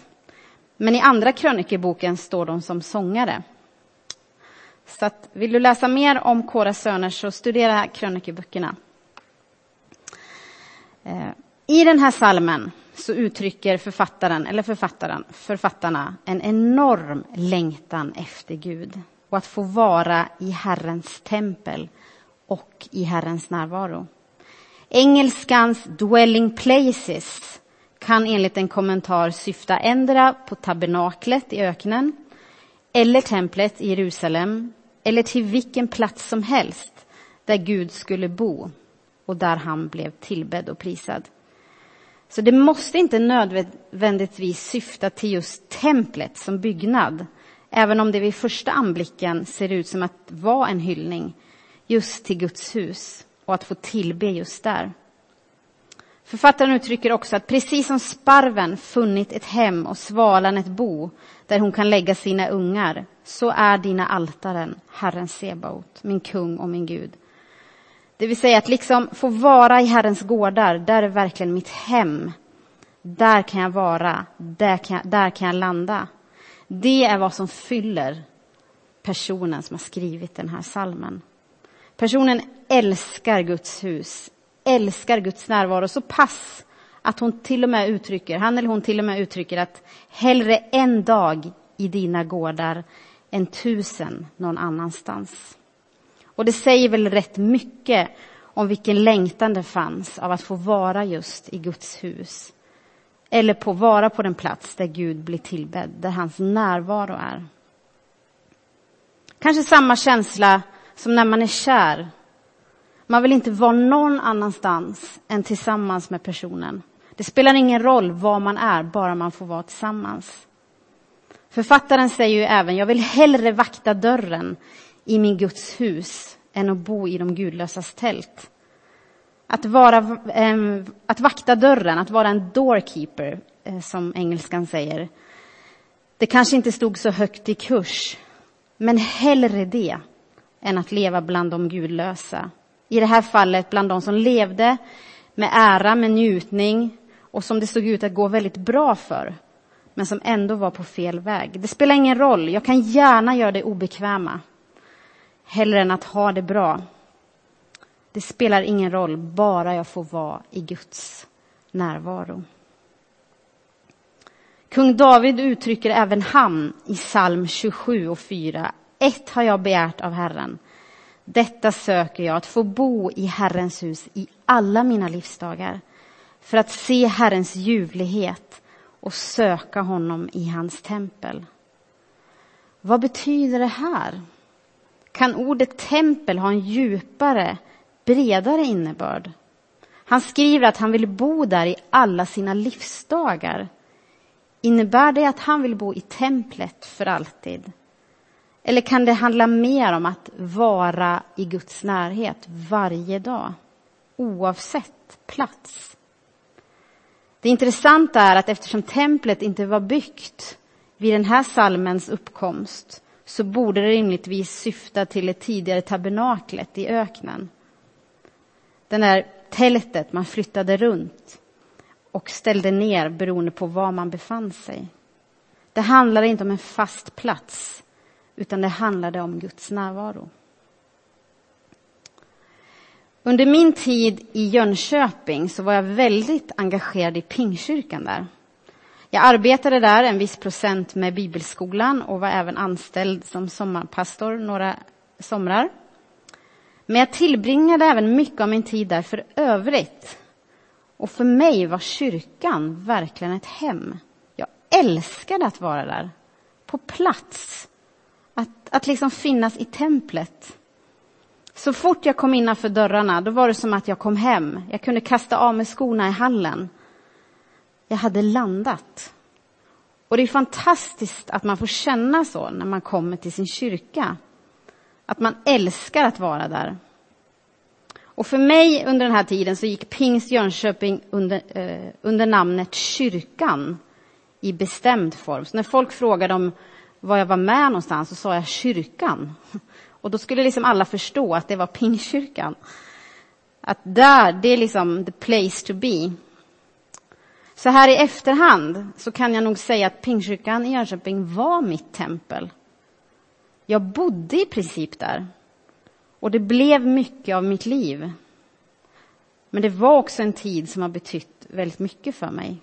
Men 0.78 0.96
i 0.96 1.00
andra 1.00 1.32
krönikeboken 1.32 2.18
står 2.18 2.46
de 2.46 2.62
som 2.62 2.82
sångare. 2.82 3.44
Så 4.86 5.06
att, 5.06 5.30
vill 5.34 5.52
du 5.52 5.60
läsa 5.60 5.88
mer 5.88 6.20
om 6.20 6.48
Koras 6.48 6.82
söner 6.82 7.10
så 7.10 7.32
studera 7.32 7.88
krönikeböckerna. 7.88 8.76
Eh, 11.04 11.30
I 11.68 11.84
den 11.84 12.00
här 12.00 12.12
salmen 12.12 12.72
så 12.94 13.14
uttrycker 13.14 13.78
författaren, 13.78 14.48
eller 14.48 14.64
författaren, 14.64 15.24
författarna 15.30 16.16
en 16.26 16.42
enorm 16.42 17.24
längtan 17.36 18.14
efter 18.16 18.56
Gud 18.56 19.02
och 19.30 19.38
att 19.38 19.46
få 19.46 19.64
vara 19.64 20.30
i 20.40 20.52
Herrens 20.52 21.22
tempel 21.22 21.90
och 22.48 22.88
i 22.92 23.04
Herrens 23.04 23.50
närvaro. 23.50 24.08
Engelskans 24.90 25.84
dwelling 25.84 26.56
places 26.56 27.62
kan 28.06 28.28
enligt 28.28 28.58
en 28.58 28.68
kommentar 28.68 29.30
syfta 29.30 29.78
ändra 29.78 30.34
på 30.34 30.56
tabernaklet 30.56 31.54
i 31.54 31.62
öknen 31.62 32.14
eller 32.94 33.22
templet 33.22 33.82
i 33.82 33.90
Jerusalem 33.90 34.74
eller 35.04 35.24
till 35.24 35.44
vilken 35.44 35.88
plats 35.88 36.30
som 36.30 36.44
helst 36.44 37.06
där 37.46 37.58
Gud 37.58 37.92
skulle 37.92 38.30
bo 38.30 38.70
och 39.26 39.38
där 39.38 39.56
han 39.56 39.88
blev 39.88 40.12
tillbedd 40.12 40.70
och 40.70 40.80
prisad. 40.80 41.24
Så 42.30 42.42
det 42.42 42.52
måste 42.52 42.98
inte 42.98 43.20
nödvändigtvis 43.20 44.70
syfta 44.70 45.10
till 45.10 45.32
just 45.34 45.70
templet 45.70 46.38
som 46.38 46.60
byggnad, 46.60 47.26
även 47.70 48.00
om 48.00 48.12
det 48.12 48.20
vid 48.20 48.36
första 48.36 48.72
anblicken 48.72 49.46
ser 49.46 49.72
ut 49.72 49.88
som 49.88 50.04
att 50.04 50.20
vara 50.28 50.70
en 50.70 50.80
hyllning 50.80 51.34
just 51.88 52.26
till 52.26 52.38
Guds 52.38 52.76
hus 52.76 53.26
och 53.46 53.54
att 53.54 53.64
få 53.64 53.76
tillbe 53.76 54.26
just 54.26 54.64
där. 54.64 54.94
Författaren 56.26 56.72
uttrycker 56.72 57.12
också 57.12 57.36
att 57.36 57.48
precis 57.48 57.88
som 57.88 58.00
sparven 58.00 58.78
funnit 58.78 59.32
ett 59.32 59.46
hem 59.46 59.86
och 59.88 59.98
svalan 59.98 60.58
ett 60.58 60.68
bo 60.68 61.10
där 61.48 61.60
hon 61.60 61.72
kan 61.72 61.90
lägga 61.90 62.16
sina 62.16 62.48
ungar, 62.48 63.06
så 63.24 63.54
är 63.56 63.78
dina 63.78 64.08
altaren 64.08 64.76
Herren 64.92 65.28
Sebaot, 65.28 66.04
min 66.04 66.20
kung 66.20 66.58
och 66.58 66.70
min 66.70 66.86
Gud. 66.86 67.12
Det 68.18 68.28
vill 68.28 68.38
säga 68.38 68.58
att 68.58 68.70
liksom 68.70 69.10
få 69.12 69.28
vara 69.28 69.82
i 69.82 69.86
Herrens 69.86 70.22
gårdar, 70.22 70.78
där 70.78 71.04
är 71.04 71.08
verkligen 71.08 71.54
mitt 71.54 71.70
hem. 71.70 72.32
Där 73.02 73.42
kan 73.42 73.62
jag 73.62 73.70
vara, 73.70 74.26
där 74.38 74.78
kan 74.78 74.98
jag, 74.98 75.08
där 75.08 75.30
kan 75.30 75.48
jag 75.48 75.56
landa. 75.56 76.08
Det 76.68 77.06
är 77.06 77.18
vad 77.18 77.34
som 77.34 77.48
fyller 77.48 78.24
personen 79.04 79.64
som 79.64 79.74
har 79.74 79.80
skrivit 79.80 80.36
den 80.36 80.50
här 80.50 80.62
salmen. 80.62 81.22
Personen 81.98 82.42
älskar 82.68 83.42
Guds 83.42 83.84
hus, 83.84 84.30
älskar 84.64 85.20
Guds 85.20 85.50
närvaro 85.50 85.88
så 85.88 86.02
pass 86.02 86.66
att 87.02 87.20
hon 87.20 87.40
till 87.40 87.64
och 87.64 87.70
med 87.70 87.90
uttrycker, 87.90 88.38
han 88.38 88.58
eller 88.58 88.70
hon 88.70 88.82
till 88.82 89.00
och 89.00 89.06
med 89.06 89.20
uttrycker 89.20 89.58
att 89.58 89.84
hellre 90.10 90.58
en 90.58 91.04
dag 91.04 91.52
i 91.78 91.88
dina 91.88 92.24
gårdar 92.24 92.84
än 93.32 93.46
tusen 93.46 94.26
någon 94.38 94.58
annanstans. 94.58 95.58
Och 96.26 96.46
det 96.46 96.52
säger 96.52 96.90
väl 96.90 97.10
rätt 97.10 97.38
mycket 97.38 98.10
om 98.40 98.68
vilken 98.68 99.04
längtan 99.04 99.54
det 99.54 99.64
fanns 99.64 100.20
av 100.20 100.32
att 100.32 100.42
få 100.42 100.56
vara 100.56 101.06
just 101.06 101.54
i 101.54 101.58
Guds 101.58 102.04
hus. 102.04 102.54
Eller 103.30 103.54
på 103.54 103.74
vara 103.74 104.10
på 104.10 104.22
den 104.22 104.34
plats 104.34 104.76
där 104.76 104.86
Gud 104.86 105.18
blir 105.18 105.38
tillbedd, 105.38 105.90
där 106.00 106.10
hans 106.10 106.40
närvaro 106.40 107.14
är. 107.14 107.46
Kanske 109.40 109.64
samma 109.64 109.96
känsla 109.96 110.62
som 110.96 111.16
när 111.16 111.26
man 111.26 111.42
är 111.42 111.48
kär. 111.48 112.10
Man 113.14 113.24
vill 113.24 113.32
inte 113.32 113.52
vara 113.52 113.72
någon 113.72 114.20
annanstans 114.20 115.20
än 115.28 115.44
tillsammans 115.44 116.10
med 116.10 116.24
personen. 116.24 116.84
Det 117.16 117.24
spelar 117.24 117.54
ingen 117.54 117.84
roll 117.84 118.12
var 118.12 118.40
man 118.40 118.58
är, 118.58 118.84
bara 118.84 119.16
man 119.16 119.32
får 119.32 119.46
vara 119.46 119.64
tillsammans. 119.64 120.48
Författaren 121.50 122.10
säger 122.10 122.36
ju 122.36 122.44
även, 122.44 122.76
jag 122.76 122.86
vill 122.86 123.00
hellre 123.00 123.52
vakta 123.52 123.94
dörren 123.94 124.56
i 125.06 125.20
min 125.20 125.38
Guds 125.38 125.82
hus 125.82 126.38
än 126.54 126.70
att 126.70 126.78
bo 126.78 127.08
i 127.08 127.18
de 127.18 127.36
gudlösas 127.36 127.94
tält. 127.94 128.52
Att, 129.48 129.66
vara, 129.66 130.18
ehm, 130.34 130.86
att 131.06 131.20
vakta 131.20 131.56
dörren, 131.56 131.98
att 131.98 132.10
vara 132.10 132.28
en 132.28 132.50
doorkeeper, 132.54 133.40
eh, 133.64 133.80
som 133.80 134.14
engelskan 134.16 134.68
säger, 134.68 135.10
det 136.18 136.26
kanske 136.26 136.56
inte 136.56 136.72
stod 136.72 136.98
så 136.98 137.10
högt 137.10 137.50
i 137.50 137.56
kurs, 137.56 138.18
men 138.78 138.98
hellre 138.98 139.66
det 139.66 139.98
än 140.62 140.78
att 140.78 140.92
leva 140.92 141.22
bland 141.22 141.52
de 141.52 141.70
gudlösa. 141.70 142.52
I 142.90 143.00
det 143.00 143.06
här 143.06 143.22
fallet 143.22 143.70
bland 143.70 143.90
de 143.90 144.02
som 144.02 144.16
levde 144.16 144.78
med 145.36 145.50
ära, 145.54 145.96
med 145.96 146.12
njutning 146.12 146.98
och 147.20 147.44
som 147.44 147.60
det 147.60 147.68
såg 147.68 147.86
ut 147.86 148.04
att 148.04 148.14
gå 148.14 148.28
väldigt 148.28 148.58
bra 148.58 148.96
för, 148.96 149.36
men 149.94 150.06
som 150.06 150.22
ändå 150.24 150.56
var 150.56 150.72
på 150.72 150.84
fel 150.84 151.20
väg. 151.20 151.60
Det 151.60 151.68
spelar 151.68 151.96
ingen 151.96 152.18
roll, 152.18 152.50
jag 152.50 152.66
kan 152.66 152.82
gärna 152.82 153.36
göra 153.36 153.52
det 153.52 153.64
obekväma, 153.64 154.40
hellre 155.46 155.82
än 155.82 155.92
att 155.92 156.04
ha 156.04 156.32
det 156.32 156.42
bra. 156.42 156.82
Det 158.12 158.22
spelar 158.22 158.62
ingen 158.62 158.92
roll, 158.92 159.18
bara 159.18 159.76
jag 159.76 159.88
får 159.88 160.04
vara 160.04 160.42
i 160.50 160.62
Guds 160.62 161.28
närvaro. 161.72 162.44
Kung 164.70 164.98
David 164.98 165.40
uttrycker 165.40 165.90
även 165.90 166.22
han 166.22 166.74
i 166.86 166.96
psalm 166.96 167.48
27 167.48 168.08
och 168.08 168.20
4 168.20 168.72
ett 169.00 169.30
har 169.30 169.44
jag 169.44 169.60
begärt 169.62 170.02
av 170.02 170.12
Herren. 170.12 170.60
Detta 171.26 171.72
söker 171.72 172.24
jag, 172.24 172.36
att 172.36 172.46
få 172.46 172.64
bo 172.64 173.12
i 173.12 173.26
Herrens 173.26 173.84
hus 173.84 174.08
i 174.14 174.28
alla 174.46 174.84
mina 174.84 175.08
livsdagar 175.08 175.82
för 176.42 176.58
att 176.58 176.72
se 176.72 177.08
Herrens 177.08 177.56
ljuvlighet 177.56 178.62
och 179.00 179.14
söka 179.14 179.82
honom 179.82 180.30
i 180.34 180.50
hans 180.50 180.82
tempel. 180.82 181.46
Vad 182.82 183.02
betyder 183.02 183.60
det 183.60 183.66
här? 183.66 184.22
Kan 185.12 185.36
ordet 185.36 185.78
tempel 185.78 186.40
ha 186.40 186.50
en 186.50 186.60
djupare, 186.60 187.58
bredare 188.06 188.62
innebörd? 188.62 189.32
Han 190.06 190.22
skriver 190.22 190.68
att 190.68 190.78
han 190.78 190.92
vill 190.92 191.08
bo 191.08 191.46
där 191.46 191.66
i 191.66 191.76
alla 191.90 192.26
sina 192.26 192.54
livsdagar. 192.54 193.68
Innebär 194.62 195.12
det 195.12 195.26
att 195.26 195.40
han 195.40 195.62
vill 195.62 195.76
bo 195.76 195.94
i 195.94 196.02
templet 196.02 196.86
för 196.86 197.06
alltid? 197.06 197.72
Eller 198.64 198.82
kan 198.82 199.06
det 199.06 199.14
handla 199.14 199.48
mer 199.48 199.94
om 199.94 200.06
att 200.06 200.30
vara 200.38 201.24
i 201.36 201.46
Guds 201.46 201.84
närhet 201.84 202.38
varje 202.70 203.20
dag, 203.20 203.54
oavsett 204.16 205.18
plats? 205.28 205.98
Det 207.40 207.50
intressanta 207.50 208.22
är 208.22 208.36
att 208.36 208.50
eftersom 208.50 208.82
templet 208.82 209.42
inte 209.42 209.66
var 209.66 209.80
byggt 209.80 210.58
vid 210.98 211.14
den 211.14 211.26
här 211.26 211.44
salmens 211.44 212.10
uppkomst 212.10 213.04
så 213.26 213.44
borde 213.44 213.82
det 213.82 213.88
rimligtvis 213.88 214.60
syfta 214.60 215.06
till 215.06 215.26
det 215.26 215.34
tidigare 215.34 215.82
tabernaklet 215.82 216.78
i 216.78 216.88
öknen. 216.88 217.50
Den 218.88 219.02
där 219.02 219.28
tältet 219.50 220.14
man 220.14 220.26
flyttade 220.26 220.78
runt 220.78 221.42
och 222.12 222.30
ställde 222.30 222.72
ner 222.72 223.10
beroende 223.10 223.52
på 223.52 223.66
var 223.66 223.92
man 223.92 224.10
befann 224.10 224.52
sig. 224.52 224.88
Det 225.74 225.82
handlade 225.82 226.28
inte 226.28 226.44
om 226.44 226.52
en 226.52 226.58
fast 226.58 227.16
plats, 227.16 227.84
utan 228.36 228.62
det 228.62 228.68
handlade 228.68 229.22
om 229.22 229.40
Guds 229.40 229.72
närvaro. 229.72 230.30
Under 233.24 233.46
min 233.46 233.74
tid 233.74 234.28
i 234.32 234.46
Jönköping 234.46 235.50
så 235.50 235.64
var 235.64 235.74
jag 235.74 235.84
väldigt 235.84 236.52
engagerad 236.58 237.18
i 237.18 237.22
Pingkyrkan 237.22 238.06
där. 238.06 238.26
Jag 239.10 239.26
arbetade 239.26 239.80
där 239.80 240.04
en 240.04 240.18
viss 240.18 240.38
procent 240.38 240.96
med 240.96 241.14
bibelskolan 241.14 242.02
och 242.02 242.20
var 242.20 242.28
även 242.28 242.58
anställd 242.58 243.26
som 243.26 243.50
sommarpastor 243.50 244.38
några 244.38 244.76
somrar. 245.20 245.70
Men 246.86 247.00
jag 247.00 247.12
tillbringade 247.12 247.86
även 247.86 248.16
mycket 248.16 248.42
av 248.42 248.50
min 248.50 248.64
tid 248.64 248.88
där 248.88 249.02
för 249.02 249.24
övrigt. 249.36 250.18
Och 250.98 251.10
för 251.10 251.24
mig 251.24 251.66
var 251.66 251.80
kyrkan 251.80 252.86
verkligen 252.86 253.34
ett 253.34 253.46
hem. 253.46 253.98
Jag 254.36 254.48
älskade 254.80 255.46
att 255.46 255.62
vara 255.62 255.86
där, 255.86 256.10
på 256.66 256.78
plats. 256.78 257.68
Att, 258.34 258.50
att 258.70 258.88
liksom 258.88 259.12
finnas 259.12 259.58
i 259.58 259.66
templet. 259.66 260.58
Så 261.56 261.74
fort 261.74 262.06
jag 262.06 262.18
kom 262.18 262.34
innanför 262.34 262.70
dörrarna, 262.70 263.22
då 263.22 263.32
var 263.32 263.48
det 263.48 263.54
som 263.54 263.74
att 263.74 263.88
jag 263.88 264.00
kom 264.00 264.16
hem. 264.16 264.62
Jag 264.72 264.82
kunde 264.82 265.02
kasta 265.02 265.38
av 265.38 265.56
mig 265.56 265.66
skorna 265.66 266.08
i 266.08 266.12
hallen. 266.12 266.70
Jag 267.88 267.98
hade 267.98 268.22
landat. 268.22 269.14
Och 270.08 270.18
det 270.18 270.24
är 270.24 270.28
fantastiskt 270.28 271.30
att 271.30 271.44
man 271.44 271.58
får 271.58 271.68
känna 271.68 272.26
så 272.26 272.50
när 272.50 272.66
man 272.66 272.82
kommer 272.82 273.18
till 273.18 273.32
sin 273.32 273.48
kyrka. 273.48 274.18
Att 275.06 275.20
man 275.20 275.36
älskar 275.46 276.04
att 276.04 276.20
vara 276.20 276.48
där. 276.48 276.78
Och 278.16 278.28
för 278.28 278.38
mig 278.38 278.86
under 278.86 279.06
den 279.06 279.16
här 279.16 279.24
tiden 279.24 279.56
så 279.56 279.66
gick 279.66 279.90
Pingst 279.90 280.32
Jönköping 280.32 281.02
under, 281.10 281.42
eh, 281.48 281.90
under 282.02 282.26
namnet 282.26 282.74
Kyrkan 282.76 283.80
i 284.42 284.54
bestämd 284.54 285.14
form. 285.14 285.46
Så 285.46 285.58
när 285.58 285.64
folk 285.64 285.92
frågade 285.92 286.34
om 286.34 286.52
var 287.04 287.18
jag 287.18 287.26
var 287.26 287.38
med 287.38 287.66
någonstans 287.66 288.10
så 288.10 288.16
sa 288.16 288.36
jag 288.36 288.48
kyrkan. 288.48 289.34
Och 289.90 290.12
då 290.12 290.18
skulle 290.18 290.44
liksom 290.44 290.66
alla 290.66 290.86
förstå 290.86 291.36
att 291.36 291.48
det 291.48 291.56
var 291.56 291.68
Pingstkyrkan. 291.68 292.56
Att 293.62 293.80
där, 293.84 294.34
det 294.34 294.50
är 294.50 294.58
liksom 294.58 295.06
the 295.06 295.12
place 295.12 295.68
to 295.68 295.74
be. 295.74 296.12
Så 297.56 297.70
här 297.70 297.90
i 297.90 297.96
efterhand 297.96 298.88
så 298.98 299.12
kan 299.12 299.34
jag 299.34 299.44
nog 299.44 299.58
säga 299.58 299.88
att 299.88 300.02
Pingstkyrkan 300.02 300.66
i 300.66 300.74
Jönköping 300.74 301.36
var 301.36 301.62
mitt 301.62 301.94
tempel. 301.94 302.50
Jag 303.66 303.82
bodde 303.82 304.42
i 304.42 304.46
princip 304.46 305.00
där. 305.00 305.28
Och 306.20 306.32
det 306.32 306.40
blev 306.40 306.88
mycket 306.88 307.36
av 307.36 307.44
mitt 307.44 307.66
liv. 307.66 308.12
Men 309.50 309.62
det 309.62 309.70
var 309.70 309.98
också 309.98 310.24
en 310.24 310.34
tid 310.34 310.70
som 310.70 310.82
har 310.82 310.90
betytt 310.90 311.48
väldigt 311.50 311.80
mycket 311.80 312.16
för 312.16 312.32
mig. 312.32 312.58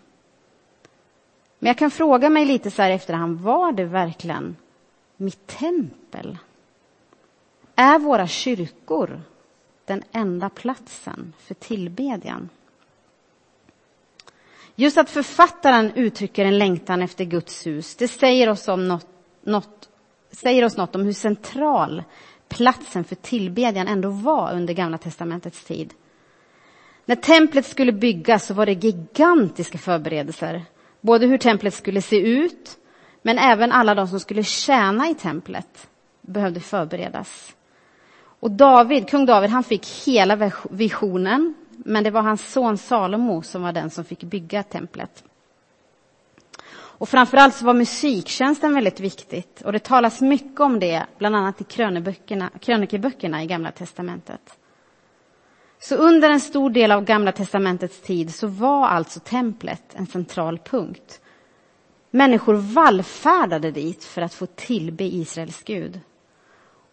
Men 1.62 1.66
jag 1.66 1.78
kan 1.78 1.90
fråga 1.90 2.30
mig 2.30 2.44
lite 2.44 2.70
så 2.70 2.82
här 2.82 2.90
efterhand, 2.90 3.40
var 3.40 3.72
det 3.72 3.84
verkligen 3.84 4.56
mitt 5.16 5.46
tempel? 5.46 6.38
Är 7.74 7.98
våra 7.98 8.26
kyrkor 8.26 9.22
den 9.84 10.02
enda 10.12 10.48
platsen 10.48 11.32
för 11.38 11.54
tillbedjan? 11.54 12.48
Just 14.74 14.98
att 14.98 15.10
författaren 15.10 15.92
uttrycker 15.94 16.44
en 16.44 16.58
längtan 16.58 17.02
efter 17.02 17.24
Guds 17.24 17.66
hus, 17.66 17.96
det 17.96 18.08
säger 18.08 18.48
oss, 18.48 18.68
om 18.68 18.88
något, 18.88 19.06
något, 19.42 19.88
säger 20.30 20.64
oss 20.64 20.76
något 20.76 20.94
om 20.94 21.04
hur 21.04 21.12
central 21.12 22.02
platsen 22.48 23.04
för 23.04 23.14
tillbedjan 23.14 23.88
ändå 23.88 24.10
var 24.10 24.52
under 24.52 24.74
Gamla 24.74 24.98
testamentets 24.98 25.64
tid. 25.64 25.94
När 27.04 27.16
templet 27.16 27.66
skulle 27.66 27.92
byggas 27.92 28.46
så 28.46 28.54
var 28.54 28.66
det 28.66 28.72
gigantiska 28.72 29.78
förberedelser. 29.78 30.64
Både 31.00 31.26
hur 31.26 31.38
templet 31.38 31.74
skulle 31.74 32.02
se 32.02 32.16
ut, 32.16 32.78
men 33.22 33.38
även 33.38 33.72
alla 33.72 33.94
de 33.94 34.08
som 34.08 34.20
skulle 34.20 34.42
tjäna 34.42 35.08
i 35.08 35.14
templet 35.14 35.88
behövde 36.20 36.60
förberedas. 36.60 37.54
Och 38.40 38.50
David, 38.50 39.08
kung 39.08 39.26
David, 39.26 39.50
han 39.50 39.64
fick 39.64 39.86
hela 40.06 40.50
visionen, 40.70 41.54
men 41.70 42.04
det 42.04 42.10
var 42.10 42.22
hans 42.22 42.52
son 42.52 42.78
Salomo 42.78 43.42
som 43.42 43.62
var 43.62 43.72
den 43.72 43.90
som 43.90 44.04
fick 44.04 44.24
bygga 44.24 44.62
templet. 44.62 45.24
Och 46.72 47.08
framförallt 47.08 47.54
så 47.54 47.64
var 47.64 47.74
musiktjänsten 47.74 48.74
väldigt 48.74 49.00
viktigt 49.00 49.60
och 49.60 49.72
det 49.72 49.78
talas 49.78 50.20
mycket 50.20 50.60
om 50.60 50.80
det, 50.80 51.06
bland 51.18 51.36
annat 51.36 51.60
i 51.60 51.64
krönikeböckerna 52.60 53.42
i 53.42 53.46
Gamla 53.46 53.70
testamentet. 53.70 54.59
Så 55.82 55.96
under 55.96 56.30
en 56.30 56.40
stor 56.40 56.70
del 56.70 56.92
av 56.92 57.04
Gamla 57.04 57.32
testamentets 57.32 58.00
tid 58.00 58.34
så 58.34 58.46
var 58.46 58.86
alltså 58.86 59.20
templet 59.20 59.82
en 59.94 60.06
central 60.06 60.58
punkt. 60.58 61.20
Människor 62.10 62.54
vallfärdade 62.54 63.70
dit 63.70 64.04
för 64.04 64.22
att 64.22 64.34
få 64.34 64.46
tillbe 64.46 65.04
Israels 65.04 65.62
Gud. 65.62 66.00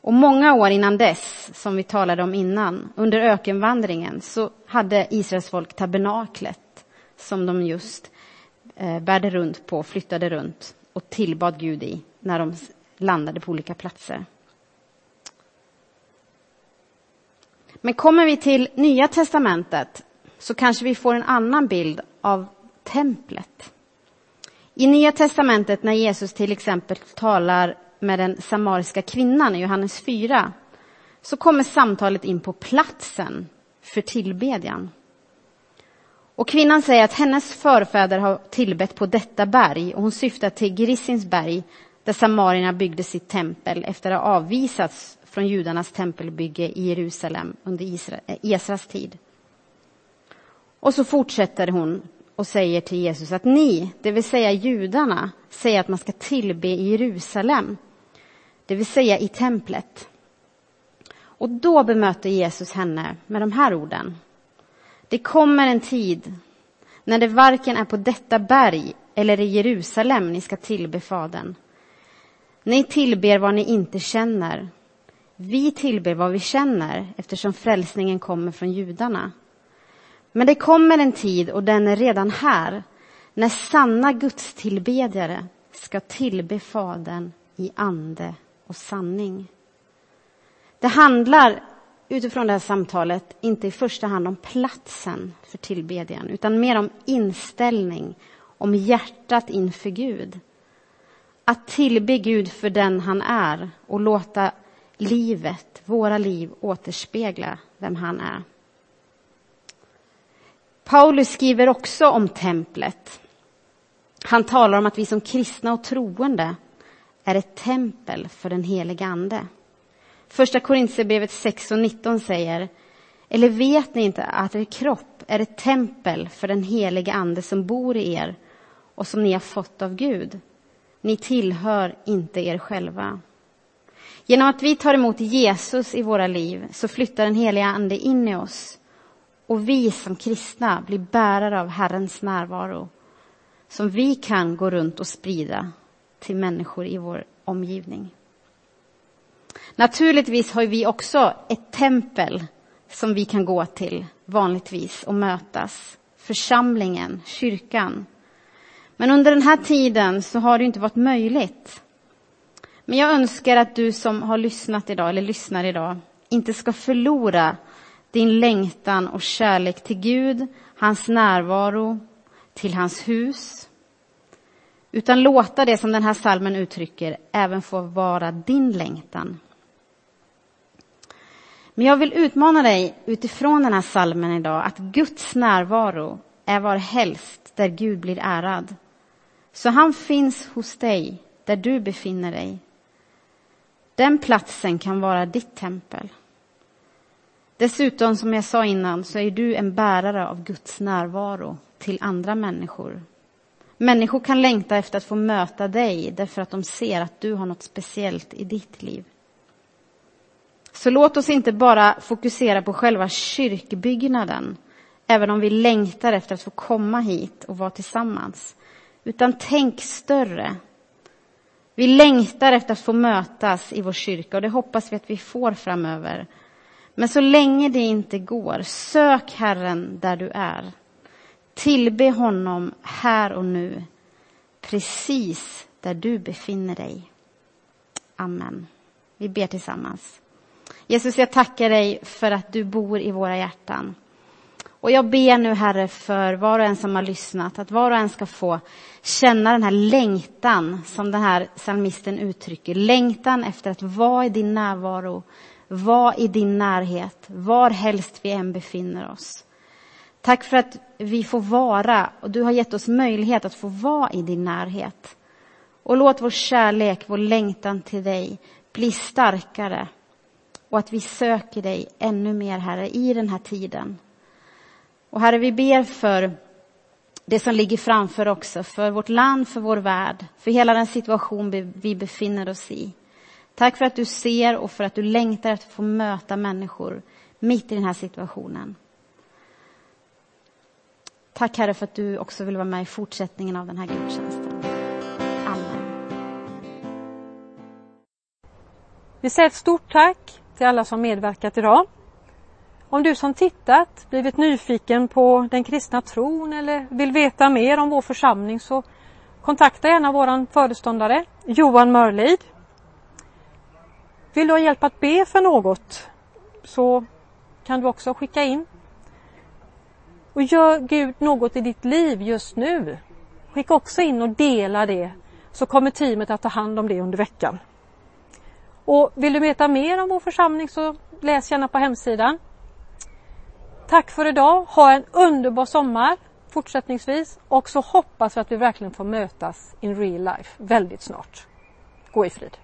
Och 0.01 0.13
många 0.13 0.53
år 0.53 0.69
innan 0.69 0.97
dess, 0.97 1.49
som 1.53 1.75
vi 1.75 1.83
talade 1.83 2.23
om 2.23 2.33
innan, 2.33 2.93
under 2.95 3.19
ökenvandringen, 3.19 4.21
så 4.21 4.49
hade 4.65 5.07
Israels 5.09 5.49
folk 5.49 5.73
tabernaklet 5.73 6.85
som 7.17 7.45
de 7.45 7.63
just 7.63 8.11
eh, 8.75 8.99
bärde 8.99 9.29
runt 9.29 9.65
på, 9.65 9.83
flyttade 9.83 10.29
runt 10.29 10.75
och 10.93 11.09
tillbad 11.09 11.59
Gud 11.59 11.83
i 11.83 12.01
när 12.19 12.39
de 12.39 12.53
landade 12.97 13.39
på 13.39 13.51
olika 13.51 13.73
platser. 13.73 14.25
Men 17.81 17.93
kommer 17.93 18.25
vi 18.25 18.37
till 18.37 18.69
Nya 18.75 19.07
testamentet 19.07 20.05
så 20.39 20.53
kanske 20.53 20.85
vi 20.85 20.95
får 20.95 21.15
en 21.15 21.23
annan 21.23 21.67
bild 21.67 22.01
av 22.21 22.45
templet. 22.83 23.73
I 24.75 24.87
Nya 24.87 25.11
testamentet 25.11 25.83
när 25.83 25.93
Jesus 25.93 26.33
till 26.33 26.51
exempel 26.51 26.97
talar 26.97 27.77
med 27.99 28.19
den 28.19 28.41
samariska 28.41 29.01
kvinnan 29.01 29.55
i 29.55 29.61
Johannes 29.61 30.01
4 30.01 30.53
så 31.21 31.37
kommer 31.37 31.63
samtalet 31.63 32.25
in 32.25 32.39
på 32.39 32.53
platsen 32.53 33.49
för 33.81 34.01
tillbedjan. 34.01 34.89
Och 36.35 36.47
kvinnan 36.47 36.81
säger 36.81 37.03
att 37.03 37.13
hennes 37.13 37.53
förfäder 37.53 38.19
har 38.19 38.39
tillbett 38.49 38.95
på 38.95 39.05
detta 39.05 39.45
berg 39.45 39.95
och 39.95 40.01
hon 40.01 40.11
syftar 40.11 40.49
till 40.49 40.73
Grissins 40.73 41.25
berg 41.25 41.63
där 42.03 42.13
samarierna 42.13 42.73
byggde 42.73 43.03
sitt 43.03 43.27
tempel 43.27 43.83
efter 43.87 44.11
att 44.11 44.21
ha 44.21 44.27
avvisats 44.27 45.16
från 45.37 45.47
judarnas 45.47 45.91
tempelbygge 45.91 46.63
i 46.63 46.87
Jerusalem 46.87 47.55
under 47.63 47.85
eh, 48.25 48.37
Esras 48.43 48.87
tid. 48.87 49.17
Och 50.79 50.93
så 50.93 51.03
fortsätter 51.03 51.67
hon 51.67 52.01
och 52.35 52.47
säger 52.47 52.81
till 52.81 52.97
Jesus 52.97 53.31
att 53.31 53.45
ni, 53.45 53.93
det 54.01 54.11
vill 54.11 54.23
säga 54.23 54.51
judarna, 54.51 55.31
säger 55.49 55.79
att 55.79 55.87
man 55.87 55.97
ska 55.97 56.11
tillbe 56.11 56.67
i 56.67 56.89
Jerusalem, 56.89 57.77
det 58.65 58.75
vill 58.75 58.85
säga 58.85 59.17
i 59.17 59.27
templet. 59.27 60.09
Och 61.19 61.49
då 61.49 61.83
bemöter 61.83 62.29
Jesus 62.29 62.71
henne 62.71 63.15
med 63.27 63.41
de 63.41 63.51
här 63.51 63.73
orden. 63.73 64.15
Det 65.07 65.17
kommer 65.17 65.67
en 65.67 65.79
tid 65.79 66.33
när 67.03 67.19
det 67.19 67.27
varken 67.27 67.77
är 67.77 67.85
på 67.85 67.97
detta 67.97 68.39
berg 68.39 68.93
eller 69.15 69.39
i 69.39 69.45
Jerusalem 69.45 70.31
ni 70.31 70.41
ska 70.41 70.55
tillbe 70.55 70.99
Fadern. 70.99 71.55
Ni 72.63 72.83
tillber 72.83 73.39
vad 73.39 73.53
ni 73.53 73.63
inte 73.63 73.99
känner. 73.99 74.69
Vi 75.39 75.71
tillber 75.71 76.15
vad 76.15 76.31
vi 76.31 76.39
känner 76.39 77.07
eftersom 77.17 77.53
frälsningen 77.53 78.19
kommer 78.19 78.51
från 78.51 78.71
judarna. 78.71 79.31
Men 80.31 80.47
det 80.47 80.55
kommer 80.55 80.97
en 80.97 81.11
tid, 81.11 81.49
och 81.49 81.63
den 81.63 81.87
är 81.87 81.95
redan 81.95 82.31
här, 82.31 82.83
när 83.33 83.49
sanna 83.49 84.13
gudstillbedjare 84.13 85.45
ska 85.71 85.99
tillbe 85.99 86.59
Fadern 86.59 87.31
i 87.55 87.71
ande 87.75 88.35
och 88.67 88.75
sanning. 88.75 89.47
Det 90.79 90.87
handlar 90.87 91.63
utifrån 92.09 92.47
det 92.47 92.53
här 92.53 92.59
samtalet 92.59 93.37
inte 93.41 93.67
i 93.67 93.71
första 93.71 94.07
hand 94.07 94.27
om 94.27 94.35
platsen 94.35 95.33
för 95.43 95.57
tillbedjan 95.57 96.27
utan 96.27 96.59
mer 96.59 96.77
om 96.77 96.89
inställning, 97.05 98.15
om 98.57 98.75
hjärtat 98.75 99.49
inför 99.49 99.89
Gud. 99.89 100.39
Att 101.45 101.67
tillbe 101.67 102.17
Gud 102.17 102.51
för 102.51 102.69
den 102.69 102.99
han 102.99 103.21
är 103.21 103.69
och 103.87 103.99
låta 103.99 104.51
livet, 104.97 105.81
våra 105.85 106.17
liv, 106.17 106.51
återspegla 106.59 107.59
vem 107.77 107.95
han 107.95 108.19
är. 108.19 108.43
Paulus 110.83 111.29
skriver 111.29 111.69
också 111.69 112.09
om 112.09 112.29
templet. 112.29 113.21
Han 114.23 114.43
talar 114.43 114.77
om 114.77 114.85
att 114.85 114.97
vi 114.97 115.05
som 115.05 115.21
kristna 115.21 115.73
och 115.73 115.83
troende 115.83 116.55
är 117.23 117.35
ett 117.35 117.55
tempel 117.55 118.27
för 118.27 118.49
den 118.49 118.63
helige 118.63 119.05
Ande. 119.05 119.47
Första 120.27 120.59
Korintierbrevet 120.59 121.31
6 121.31 121.71
och 121.71 121.79
19 121.79 122.19
säger 122.19 122.69
Eller 123.29 123.49
vet 123.49 123.95
ni 123.95 124.03
inte 124.03 124.23
att 124.23 124.55
er 124.55 124.63
kropp 124.63 125.23
är 125.27 125.39
ett 125.39 125.57
tempel 125.57 126.29
för 126.29 126.47
den 126.47 126.63
helige 126.63 127.13
Ande 127.13 127.41
som 127.41 127.65
bor 127.65 127.97
i 127.97 128.13
er 128.13 128.35
och 128.95 129.07
som 129.07 129.23
ni 129.23 129.33
har 129.33 129.39
fått 129.39 129.81
av 129.81 129.95
Gud? 129.95 130.39
Ni 131.01 131.17
tillhör 131.17 131.95
inte 132.05 132.41
er 132.41 132.57
själva. 132.57 133.19
Genom 134.29 134.47
att 134.47 134.63
vi 134.63 134.75
tar 134.75 134.93
emot 134.93 135.19
Jesus 135.19 135.95
i 135.95 136.01
våra 136.01 136.27
liv 136.27 136.67
så 136.71 136.87
flyttar 136.87 137.25
den 137.25 137.35
heliga 137.35 137.65
Ande 137.65 137.97
in 137.97 138.27
i 138.27 138.35
oss 138.35 138.79
och 139.47 139.69
vi 139.69 139.91
som 139.91 140.15
kristna 140.15 140.83
blir 140.87 140.99
bärare 140.99 141.61
av 141.61 141.67
Herrens 141.67 142.21
närvaro 142.21 142.89
som 143.69 143.89
vi 143.89 144.15
kan 144.15 144.57
gå 144.57 144.69
runt 144.69 144.99
och 144.99 145.07
sprida 145.07 145.71
till 146.19 146.35
människor 146.35 146.85
i 146.85 146.97
vår 146.97 147.23
omgivning. 147.45 148.09
Naturligtvis 149.75 150.51
har 150.51 150.65
vi 150.65 150.85
också 150.85 151.33
ett 151.49 151.71
tempel 151.71 152.43
som 152.89 153.13
vi 153.13 153.25
kan 153.25 153.45
gå 153.45 153.65
till 153.65 154.05
vanligtvis 154.25 155.03
och 155.03 155.13
mötas. 155.13 155.97
Församlingen, 156.17 157.21
kyrkan. 157.25 158.05
Men 158.97 159.11
under 159.11 159.31
den 159.31 159.41
här 159.41 159.57
tiden 159.57 160.23
så 160.23 160.39
har 160.39 160.57
det 160.57 160.65
inte 160.65 160.79
varit 160.79 160.95
möjligt. 160.95 161.81
Men 162.89 162.99
jag 162.99 163.11
önskar 163.11 163.57
att 163.57 163.75
du 163.75 163.91
som 163.91 164.21
har 164.21 164.37
lyssnat 164.37 164.89
idag, 164.89 165.09
eller 165.09 165.21
lyssnar 165.21 165.63
idag, 165.63 165.97
inte 166.29 166.53
ska 166.53 166.73
förlora 166.73 167.57
din 168.11 168.39
längtan 168.39 169.07
och 169.07 169.21
kärlek 169.21 169.83
till 169.83 169.99
Gud, 169.99 170.47
hans 170.77 171.07
närvaro, 171.07 171.99
till 172.53 172.73
hans 172.73 173.07
hus. 173.07 173.69
Utan 174.91 175.21
låta 175.21 175.65
det 175.65 175.77
som 175.77 175.91
den 175.91 176.03
här 176.03 176.13
salmen 176.13 176.55
uttrycker 176.55 177.17
även 177.31 177.61
få 177.61 177.81
vara 177.81 178.31
din 178.31 178.71
längtan. 178.71 179.39
Men 181.73 181.85
jag 181.85 181.97
vill 181.97 182.13
utmana 182.13 182.61
dig 182.61 182.95
utifrån 183.05 183.63
den 183.63 183.73
här 183.73 183.81
salmen 183.81 184.31
idag 184.31 184.65
att 184.65 184.77
Guds 184.77 185.35
närvaro 185.35 186.19
är 186.45 186.59
var 186.59 186.75
helst 186.75 187.51
där 187.55 187.67
Gud 187.67 187.99
blir 187.99 188.19
ärad. 188.21 188.75
Så 189.53 189.69
han 189.69 189.93
finns 189.93 190.47
hos 190.47 190.75
dig 190.75 191.23
där 191.45 191.55
du 191.55 191.79
befinner 191.79 192.31
dig. 192.31 192.59
Den 193.97 194.17
platsen 194.17 194.79
kan 194.79 195.01
vara 195.01 195.25
ditt 195.25 195.55
tempel. 195.55 196.09
Dessutom, 197.57 198.15
som 198.15 198.33
jag 198.33 198.43
sa 198.43 198.65
innan, 198.65 199.03
så 199.03 199.19
är 199.19 199.31
du 199.31 199.55
en 199.55 199.73
bärare 199.75 200.27
av 200.27 200.43
Guds 200.43 200.79
närvaro 200.79 201.57
till 201.77 201.97
andra 202.01 202.35
människor. 202.35 203.01
Människor 203.77 204.19
kan 204.19 204.41
längta 204.41 204.77
efter 204.77 204.97
att 204.97 205.03
få 205.03 205.15
möta 205.15 205.67
dig 205.67 206.13
därför 206.17 206.41
att 206.41 206.49
de 206.49 206.63
ser 206.63 207.01
att 207.01 207.21
du 207.21 207.33
har 207.33 207.45
något 207.45 207.63
speciellt 207.63 208.33
i 208.33 208.43
ditt 208.43 208.83
liv. 208.83 209.03
Så 210.71 210.89
låt 210.89 211.17
oss 211.17 211.29
inte 211.29 211.51
bara 211.51 211.99
fokusera 212.01 212.61
på 212.61 212.73
själva 212.73 213.09
kyrkbyggnaden, 213.09 214.57
även 215.07 215.29
om 215.29 215.39
vi 215.39 215.49
längtar 215.49 216.13
efter 216.13 216.35
att 216.35 216.41
få 216.41 216.49
komma 216.49 216.99
hit 216.99 217.43
och 217.43 217.57
vara 217.57 217.69
tillsammans. 217.69 218.55
Utan 219.03 219.33
tänk 219.39 219.81
större. 219.81 220.55
Vi 221.77 221.87
längtar 221.87 222.51
efter 222.51 222.73
att 222.73 222.79
få 222.79 222.93
mötas 222.93 223.73
i 223.73 223.81
vår 223.81 223.93
kyrka 223.93 224.37
och 224.37 224.41
det 224.41 224.49
hoppas 224.49 224.91
vi 224.91 224.95
att 224.95 225.09
vi 225.09 225.17
får 225.17 225.51
framöver. 225.51 226.27
Men 226.95 227.09
så 227.09 227.19
länge 227.21 227.69
det 227.69 227.79
inte 227.79 228.19
går, 228.19 228.61
sök 228.61 229.31
Herren 229.31 229.99
där 229.99 230.15
du 230.15 230.29
är. 230.33 230.71
Tillbe 231.53 232.09
honom 232.09 232.73
här 232.81 233.33
och 233.33 233.45
nu, 233.45 233.83
precis 234.61 235.67
där 235.81 235.93
du 235.93 236.19
befinner 236.19 236.75
dig. 236.75 237.11
Amen. 238.15 238.67
Vi 239.17 239.29
ber 239.29 239.47
tillsammans. 239.47 240.21
Jesus, 240.87 241.17
jag 241.17 241.31
tackar 241.31 241.69
dig 241.69 241.99
för 242.03 242.31
att 242.31 242.53
du 242.53 242.63
bor 242.63 242.99
i 242.99 243.11
våra 243.11 243.37
hjärtan. 243.37 243.95
Och 244.81 244.91
jag 244.91 245.09
ber 245.09 245.37
nu, 245.37 245.53
Herre, 245.53 245.87
för 245.87 246.33
var 246.33 246.59
och 246.59 246.65
en 246.65 246.75
som 246.75 246.95
har 246.95 247.01
lyssnat, 247.01 247.59
att 247.59 247.71
var 247.71 247.91
och 247.91 247.97
en 247.97 248.09
ska 248.09 248.25
få 248.25 248.59
känna 249.03 249.51
den 249.51 249.63
här 249.63 249.71
längtan 249.71 250.81
som 250.85 251.11
den 251.11 251.21
här 251.21 251.47
psalmisten 251.55 252.19
uttrycker. 252.19 252.75
Längtan 252.75 253.43
efter 253.43 253.71
att 253.71 253.81
vara 253.81 254.25
i 254.25 254.29
din 254.29 254.53
närvaro, 254.53 255.23
vara 255.67 256.15
i 256.15 256.27
din 256.27 256.57
närhet, 256.57 257.25
var 257.27 257.69
helst 257.69 258.19
vi 258.21 258.31
än 258.31 258.53
befinner 258.53 259.11
oss. 259.11 259.43
Tack 260.21 260.43
för 260.43 260.57
att 260.57 260.77
vi 260.97 261.23
får 261.23 261.39
vara, 261.39 262.09
och 262.21 262.31
du 262.31 262.41
har 262.41 262.51
gett 262.51 262.73
oss 262.73 262.87
möjlighet 262.87 263.45
att 263.45 263.53
få 263.53 263.67
vara 263.67 264.11
i 264.11 264.21
din 264.21 264.43
närhet. 264.43 265.17
Och 265.83 265.97
låt 265.97 266.21
vår 266.21 266.29
kärlek, 266.29 267.03
vår 267.07 267.17
längtan 267.17 267.81
till 267.81 268.03
dig 268.03 268.39
bli 268.73 268.91
starkare 268.91 269.87
och 270.69 270.79
att 270.79 270.93
vi 270.93 271.01
söker 271.01 271.61
dig 271.61 271.87
ännu 271.99 272.33
mer, 272.33 272.57
Herre, 272.57 272.89
i 272.89 273.13
den 273.13 273.29
här 273.29 273.39
tiden. 273.39 273.97
Och 275.17 275.21
Herre, 275.21 275.37
vi 275.37 275.51
ber 275.51 275.83
för 275.83 276.31
det 277.25 277.39
som 277.39 277.55
ligger 277.55 277.77
framför 277.77 278.27
också, 278.27 278.63
för 278.63 278.91
vårt 278.91 279.09
land, 279.09 279.47
för 279.47 279.59
vår 279.59 279.77
värld, 279.77 280.25
för 280.37 280.51
hela 280.51 280.73
den 280.73 280.87
situation 280.87 281.71
vi 281.75 281.95
befinner 281.95 282.49
oss 282.49 282.71
i. 282.71 282.91
Tack 283.55 283.77
för 283.77 283.85
att 283.85 283.95
du 283.95 284.05
ser 284.05 284.57
och 284.57 284.71
för 284.71 284.83
att 284.83 284.95
du 284.95 285.03
längtar 285.03 285.51
efter 285.51 285.67
att 285.67 285.73
få 285.73 285.81
möta 285.81 286.37
människor 286.37 287.01
mitt 287.39 287.71
i 287.71 287.75
den 287.75 287.83
här 287.83 287.93
situationen. 287.93 288.75
Tack 291.33 291.57
Herre 291.57 291.73
för 291.73 291.83
att 291.83 291.95
du 291.95 292.17
också 292.17 292.43
vill 292.43 292.55
vara 292.57 292.65
med 292.65 292.81
i 292.81 292.85
fortsättningen 292.85 293.55
av 293.55 293.67
den 293.67 293.77
här 293.77 293.87
gudstjänsten. 293.87 294.61
Amen. 295.45 296.07
Vi 299.21 299.29
säger 299.29 299.47
ett 299.47 299.53
stort 299.53 299.91
tack 299.91 300.41
till 300.57 300.67
alla 300.67 300.85
som 300.85 301.01
medverkat 301.01 301.57
idag. 301.57 301.87
Om 302.89 303.03
du 303.03 303.15
som 303.15 303.33
tittat 303.33 304.07
blivit 304.09 304.37
nyfiken 304.37 305.07
på 305.07 305.47
den 305.51 305.63
kristna 305.63 306.01
tron 306.01 306.53
eller 306.53 306.87
vill 306.89 307.11
veta 307.11 307.49
mer 307.49 307.79
om 307.79 307.89
vår 307.89 308.01
församling 308.01 308.59
så 308.59 308.83
kontakta 309.41 309.87
gärna 309.87 310.11
vår 310.11 310.45
föreståndare 310.51 311.25
Johan 311.45 311.91
Mörlid. 311.91 312.43
Vill 314.33 314.47
du 314.47 314.53
ha 314.53 314.59
hjälp 314.59 314.83
att 314.83 314.99
be 314.99 315.25
för 315.25 315.41
något 315.41 316.09
så 316.63 317.05
kan 317.63 317.81
du 317.81 317.87
också 317.87 318.13
skicka 318.13 318.43
in. 318.43 318.65
Och 320.33 320.43
gör 320.43 320.79
Gud 320.79 321.15
något 321.19 321.55
i 321.55 321.61
ditt 321.61 321.85
liv 321.85 322.21
just 322.21 322.55
nu, 322.55 322.97
skicka 323.53 323.73
också 323.73 324.01
in 324.01 324.21
och 324.21 324.29
dela 324.29 324.85
det 324.85 325.11
så 325.51 325.65
kommer 325.65 325.91
teamet 325.91 326.29
att 326.29 326.41
ta 326.41 326.49
hand 326.49 326.79
om 326.79 326.87
det 326.87 327.01
under 327.01 327.17
veckan. 327.17 327.59
Och 328.85 329.11
vill 329.15 329.33
du 329.33 329.39
veta 329.39 329.67
mer 329.67 330.03
om 330.03 330.09
vår 330.09 330.19
församling 330.19 330.69
så 330.69 330.95
läs 331.21 331.51
gärna 331.51 331.67
på 331.67 331.77
hemsidan. 331.77 332.37
Tack 333.87 334.11
för 334.11 334.25
idag. 334.25 334.65
Ha 334.69 334.91
en 334.91 335.05
underbar 335.11 335.65
sommar 335.65 336.17
fortsättningsvis 336.49 337.39
och 337.47 337.69
så 337.69 337.79
hoppas 337.79 338.37
vi 338.37 338.41
att 338.41 338.51
vi 338.51 338.55
verkligen 338.55 338.93
får 338.93 339.03
mötas 339.03 339.75
in 339.79 339.95
real 339.95 340.23
life 340.23 340.49
väldigt 340.57 341.01
snart. 341.01 341.47
Gå 342.11 342.25
i 342.25 342.29
frid. 342.29 342.57